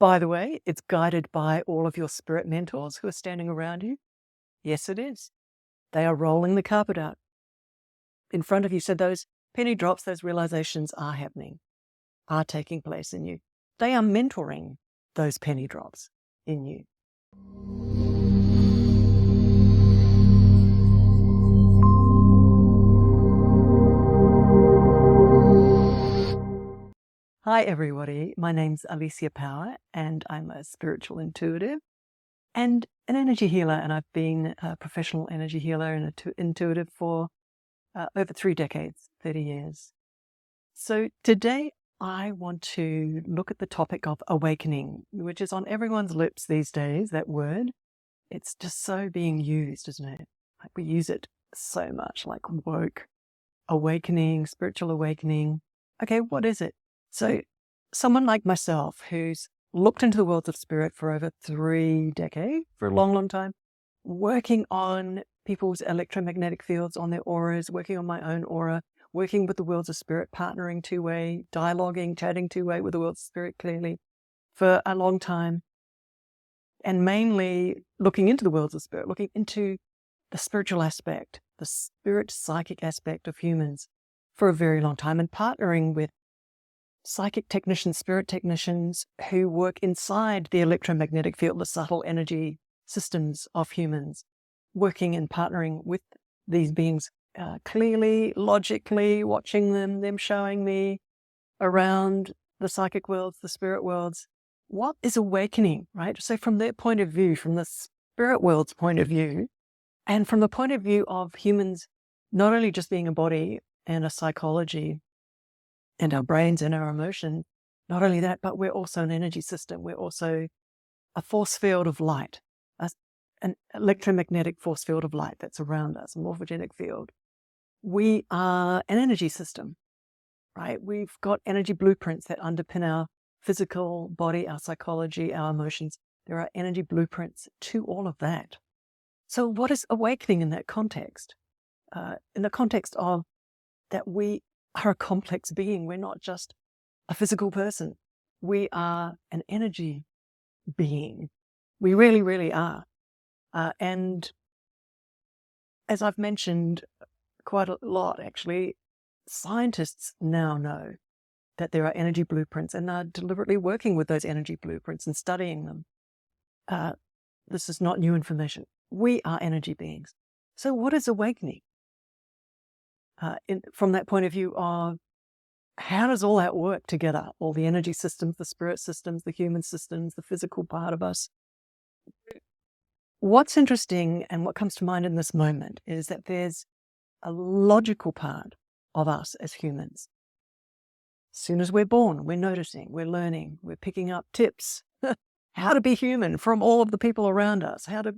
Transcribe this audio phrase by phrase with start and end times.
[0.00, 3.82] By the way, it's guided by all of your spirit mentors who are standing around
[3.82, 3.98] you.
[4.64, 5.30] Yes, it is.
[5.92, 7.18] They are rolling the carpet out
[8.32, 8.80] in front of you.
[8.80, 11.58] So those penny drops, those realizations are happening,
[12.28, 13.40] are taking place in you.
[13.78, 14.78] They are mentoring
[15.16, 16.08] those penny drops
[16.46, 18.09] in you.
[27.52, 28.32] Hi, everybody.
[28.36, 31.80] My name's Alicia Power, and I'm a spiritual intuitive
[32.54, 33.74] and an energy healer.
[33.74, 37.26] And I've been a professional energy healer and intuitive for
[37.92, 39.90] uh, over three decades, 30 years.
[40.74, 46.14] So today I want to look at the topic of awakening, which is on everyone's
[46.14, 47.72] lips these days, that word.
[48.30, 50.28] It's just so being used, isn't it?
[50.62, 53.08] Like we use it so much, like woke,
[53.68, 55.62] awakening, spiritual awakening.
[56.00, 56.76] Okay, what is it?
[57.10, 57.40] So,
[57.92, 62.88] someone like myself who's looked into the worlds of spirit for over three decades, for
[62.88, 63.52] a long, long time,
[64.04, 69.56] working on people's electromagnetic fields, on their auras, working on my own aura, working with
[69.56, 73.24] the worlds of spirit, partnering two way, dialoguing, chatting two way with the worlds of
[73.24, 73.98] spirit clearly
[74.54, 75.62] for a long time.
[76.84, 79.76] And mainly looking into the worlds of spirit, looking into
[80.30, 83.88] the spiritual aspect, the spirit psychic aspect of humans
[84.34, 86.10] for a very long time, and partnering with
[87.04, 93.70] psychic technicians, spirit technicians who work inside the electromagnetic field, the subtle energy systems of
[93.70, 94.24] humans,
[94.74, 96.02] working and partnering with
[96.46, 101.00] these beings uh, clearly, logically, watching them, them showing me
[101.60, 104.26] around the psychic worlds, the spirit worlds.
[104.68, 106.20] What is awakening, right?
[106.20, 109.48] So, from their point of view, from the spirit world's point of view,
[110.06, 111.86] and from the point of view of humans
[112.32, 115.00] not only just being a body and a psychology,
[116.00, 117.44] and our brains and our emotion.
[117.88, 119.82] Not only that, but we're also an energy system.
[119.82, 120.48] We're also
[121.14, 122.40] a force field of light,
[122.78, 122.88] a,
[123.42, 127.10] an electromagnetic force field of light that's around us, a morphogenic field.
[127.82, 129.76] We are an energy system,
[130.56, 130.82] right?
[130.82, 133.06] We've got energy blueprints that underpin our
[133.42, 135.98] physical body, our psychology, our emotions.
[136.26, 138.56] There are energy blueprints to all of that.
[139.26, 141.34] So, what is awakening in that context?
[141.92, 143.24] Uh, in the context of
[143.90, 144.42] that we
[144.74, 145.86] are a complex being.
[145.86, 146.54] We're not just
[147.08, 147.96] a physical person.
[148.40, 150.04] We are an energy
[150.76, 151.28] being.
[151.80, 152.84] We really, really are.
[153.52, 154.30] Uh, and
[155.88, 156.84] as I've mentioned
[157.44, 158.76] quite a lot, actually,
[159.26, 160.94] scientists now know
[161.58, 165.66] that there are energy blueprints and are deliberately working with those energy blueprints and studying
[165.66, 165.84] them.
[166.68, 166.92] Uh,
[167.48, 168.64] this is not new information.
[168.90, 170.14] We are energy beings.
[170.56, 171.60] So, what is awakening?
[173.20, 174.98] Uh, in, from that point of view of
[175.78, 177.28] how does all that work together?
[177.38, 181.30] All the energy systems, the spirit systems, the human systems, the physical part of us.
[183.20, 186.66] What's interesting and what comes to mind in this moment is that there's
[187.22, 188.54] a logical part
[188.94, 190.08] of us as humans.
[191.32, 194.82] As soon as we're born, we're noticing, we're learning, we're picking up tips
[195.52, 198.14] how to be human from all of the people around us, how to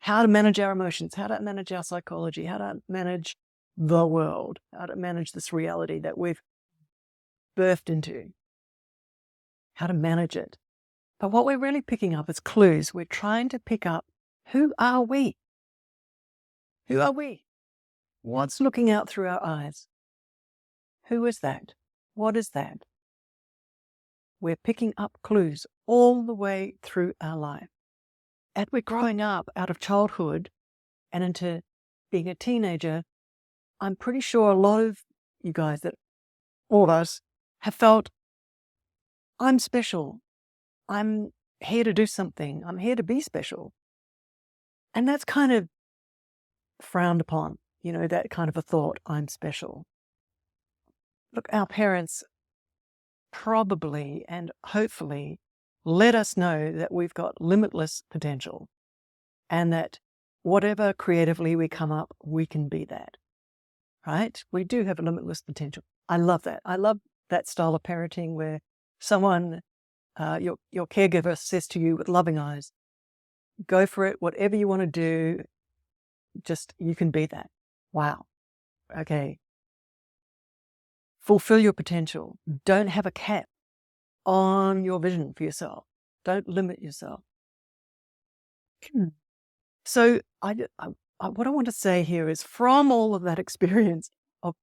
[0.00, 3.36] how to manage our emotions, how to manage our psychology, how to manage
[3.76, 6.40] the world, how to manage this reality that we've
[7.56, 8.32] birthed into,
[9.74, 10.58] how to manage it.
[11.18, 12.92] But what we're really picking up is clues.
[12.92, 14.06] We're trying to pick up
[14.48, 15.36] who are we?
[16.88, 17.44] Who are we?
[18.22, 19.86] What's looking out through our eyes?
[21.08, 21.74] Who is that?
[22.14, 22.84] What is that?
[24.40, 27.68] We're picking up clues all the way through our life.
[28.54, 30.50] And we're growing up out of childhood
[31.12, 31.62] and into
[32.12, 33.04] being a teenager,
[33.80, 34.98] I'm pretty sure a lot of
[35.42, 35.94] you guys that
[36.68, 37.20] all of us
[37.60, 38.10] have felt
[39.40, 40.20] I'm special.
[40.88, 42.62] I'm here to do something.
[42.66, 43.72] I'm here to be special.
[44.94, 45.68] And that's kind of
[46.80, 49.84] frowned upon, you know, that kind of a thought, I'm special.
[51.34, 52.22] Look, our parents
[53.32, 55.40] probably and hopefully
[55.84, 58.68] let us know that we've got limitless potential
[59.50, 59.98] and that
[60.42, 63.16] whatever creatively we come up, we can be that
[64.06, 64.42] right?
[64.52, 65.82] We do have a limitless potential.
[66.08, 66.60] I love that.
[66.64, 66.98] I love
[67.30, 68.60] that style of parenting where
[69.00, 69.60] someone,
[70.16, 72.72] uh, your your caregiver, says to you with loving eyes,
[73.66, 74.16] "Go for it.
[74.20, 75.44] Whatever you want to do,
[76.42, 77.50] just you can be that."
[77.92, 78.26] Wow.
[78.96, 79.38] Okay.
[81.20, 82.38] Fulfill your potential.
[82.64, 83.46] Don't have a cap
[84.26, 85.84] on your vision for yourself.
[86.24, 87.20] Don't limit yourself.
[88.92, 89.08] Hmm.
[89.84, 90.88] So I, I
[91.20, 94.10] uh, what I want to say here is from all of that experience
[94.42, 94.54] of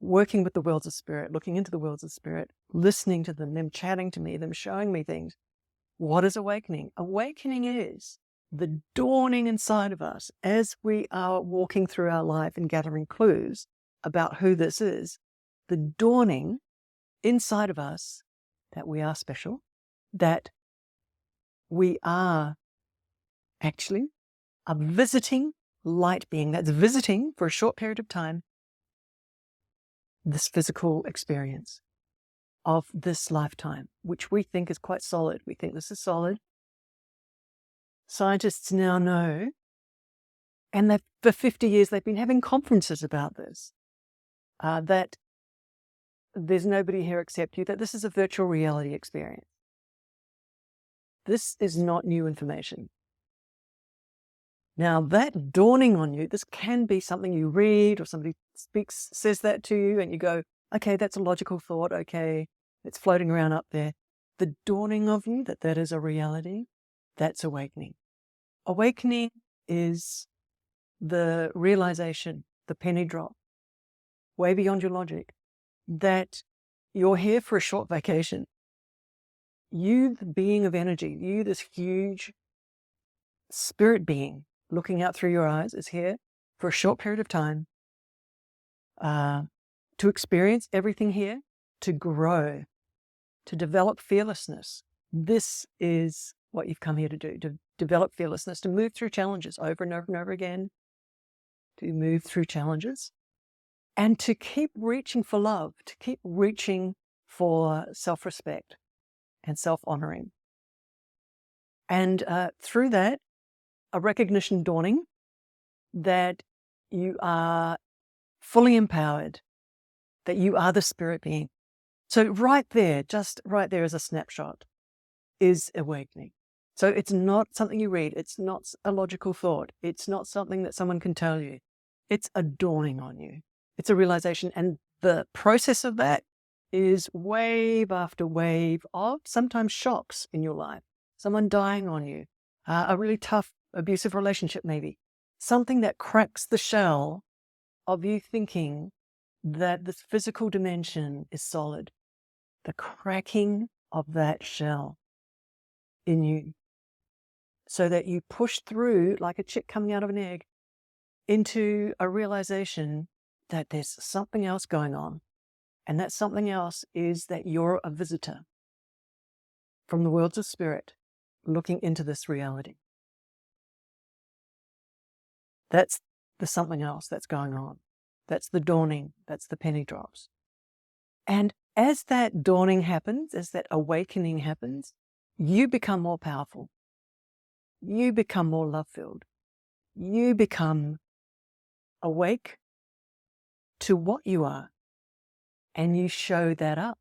[0.00, 3.54] working with the worlds of spirit, looking into the worlds of spirit, listening to them,
[3.54, 5.36] them chatting to me, them showing me things,
[5.98, 6.90] What is awakening?
[6.96, 8.18] Awakening is
[8.50, 13.66] the dawning inside of us as we are walking through our life and gathering clues
[14.04, 15.18] about who this is,
[15.68, 16.58] the dawning
[17.22, 18.22] inside of us
[18.74, 19.60] that we are special,
[20.12, 20.50] that
[21.68, 22.54] we are
[23.60, 24.08] actually
[24.66, 25.52] a visiting
[25.84, 28.42] light being that's visiting for a short period of time
[30.24, 31.80] this physical experience
[32.64, 35.42] of this lifetime, which we think is quite solid.
[35.46, 36.38] We think this is solid.
[38.06, 39.50] Scientists now know,
[40.72, 43.72] and for 50 years they've been having conferences about this,
[44.60, 45.16] uh, that
[46.34, 49.46] there's nobody here except you, that this is a virtual reality experience.
[51.26, 52.90] This is not new information.
[54.76, 59.40] Now, that dawning on you, this can be something you read or somebody speaks, says
[59.40, 60.42] that to you, and you go,
[60.74, 61.92] okay, that's a logical thought.
[61.92, 62.48] Okay,
[62.84, 63.92] it's floating around up there.
[64.38, 66.64] The dawning of you that that is a reality,
[67.16, 67.94] that's awakening.
[68.66, 69.30] Awakening
[69.68, 70.26] is
[71.00, 73.32] the realization, the penny drop,
[74.36, 75.32] way beyond your logic,
[75.86, 76.42] that
[76.92, 78.46] you're here for a short vacation.
[79.70, 82.32] You, the being of energy, you, this huge
[83.50, 86.16] spirit being, looking out through your eyes is here
[86.58, 87.66] for a short period of time
[89.00, 89.42] uh,
[89.98, 91.40] to experience everything here,
[91.80, 92.62] to grow,
[93.46, 94.82] to develop fearlessness.
[95.12, 99.58] This is what you've come here to do to develop fearlessness, to move through challenges
[99.60, 100.70] over and over and over again,
[101.78, 103.10] to move through challenges,
[103.96, 106.94] and to keep reaching for love, to keep reaching
[107.26, 108.76] for self respect
[109.42, 110.30] and self honoring.
[111.88, 113.20] And uh, through that,
[113.94, 115.04] a recognition dawning
[115.94, 116.42] that
[116.90, 117.78] you are
[118.40, 119.40] fully empowered,
[120.26, 121.48] that you are the spirit being.
[122.08, 124.64] So, right there, just right there as a snapshot,
[125.40, 126.32] is awakening.
[126.74, 130.74] So, it's not something you read, it's not a logical thought, it's not something that
[130.74, 131.60] someone can tell you.
[132.10, 133.40] It's a dawning on you,
[133.78, 134.52] it's a realization.
[134.56, 136.24] And the process of that
[136.72, 140.82] is wave after wave of sometimes shocks in your life,
[141.16, 142.24] someone dying on you,
[142.66, 144.98] uh, a really tough abusive relationship, maybe.
[145.38, 147.22] Something that cracks the shell
[147.86, 148.90] of you thinking
[149.42, 151.90] that this physical dimension is solid.
[152.64, 154.96] The cracking of that shell
[156.06, 156.54] in you.
[157.68, 160.44] So that you push through like a chick coming out of an egg
[161.28, 163.08] into a realization
[163.50, 165.20] that there's something else going on.
[165.86, 168.40] And that something else is that you're a visitor
[169.86, 170.94] from the worlds of spirit
[171.46, 172.76] looking into this reality.
[175.74, 175.98] That's
[176.38, 177.80] the something else that's going on.
[178.28, 179.12] That's the dawning.
[179.26, 180.28] That's the penny drops.
[181.26, 184.94] And as that dawning happens, as that awakening happens,
[185.36, 186.68] you become more powerful.
[187.80, 189.24] You become more love filled.
[189.96, 190.98] You become
[192.00, 192.58] awake
[193.80, 194.70] to what you are.
[195.74, 196.98] And you show that up.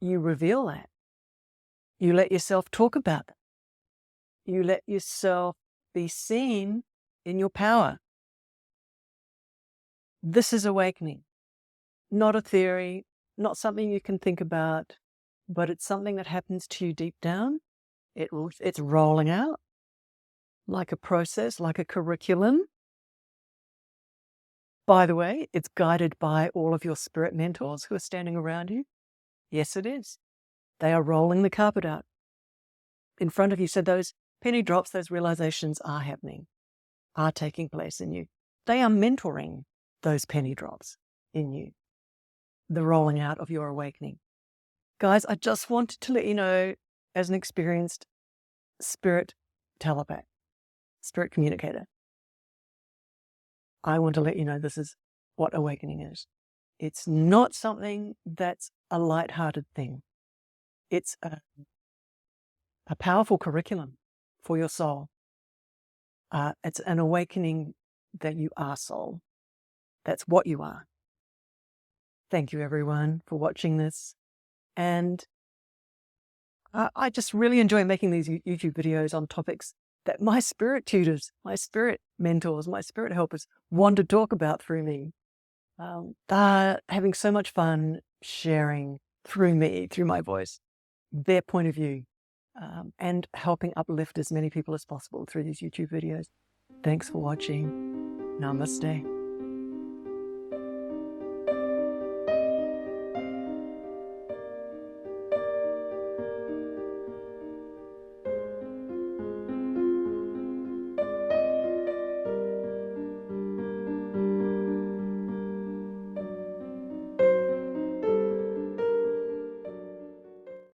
[0.00, 0.88] You reveal that.
[1.98, 4.52] You let yourself talk about it.
[4.52, 5.56] You let yourself
[5.92, 6.84] be seen
[7.24, 7.98] in your power.
[10.26, 11.20] This is awakening,
[12.10, 13.04] not a theory,
[13.36, 14.96] not something you can think about,
[15.50, 17.60] but it's something that happens to you deep down.
[18.16, 19.60] It, it's rolling out
[20.66, 22.62] like a process, like a curriculum.
[24.86, 28.70] By the way, it's guided by all of your spirit mentors who are standing around
[28.70, 28.84] you.
[29.50, 30.16] Yes, it is.
[30.80, 32.06] They are rolling the carpet out
[33.18, 33.66] in front of you.
[33.66, 36.46] So those penny drops, those realizations are happening,
[37.14, 38.24] are taking place in you.
[38.64, 39.64] They are mentoring
[40.04, 40.96] those penny drops
[41.32, 41.72] in you,
[42.70, 44.18] the rolling out of your awakening.
[45.00, 46.74] Guys, I just wanted to let you know,
[47.16, 48.06] as an experienced
[48.80, 49.34] spirit
[49.80, 50.26] telepath,
[51.00, 51.86] spirit communicator,
[53.82, 54.94] I want to let you know this is
[55.36, 56.26] what awakening is.
[56.78, 60.02] It's not something that's a light-hearted thing.
[60.90, 61.38] It's a,
[62.86, 63.96] a powerful curriculum
[64.42, 65.08] for your soul.
[66.30, 67.74] Uh, it's an awakening
[68.20, 69.20] that you are soul.
[70.04, 70.86] That's what you are.
[72.30, 74.14] Thank you, everyone, for watching this.
[74.76, 75.24] And
[76.72, 81.30] I, I just really enjoy making these YouTube videos on topics that my spirit tutors,
[81.44, 85.12] my spirit mentors, my spirit helpers want to talk about through me.
[85.78, 90.60] Um, they're having so much fun sharing through me, through my voice,
[91.12, 92.02] their point of view,
[92.60, 96.26] um, and helping uplift as many people as possible through these YouTube videos.
[96.82, 98.38] Thanks for watching.
[98.40, 99.13] Namaste.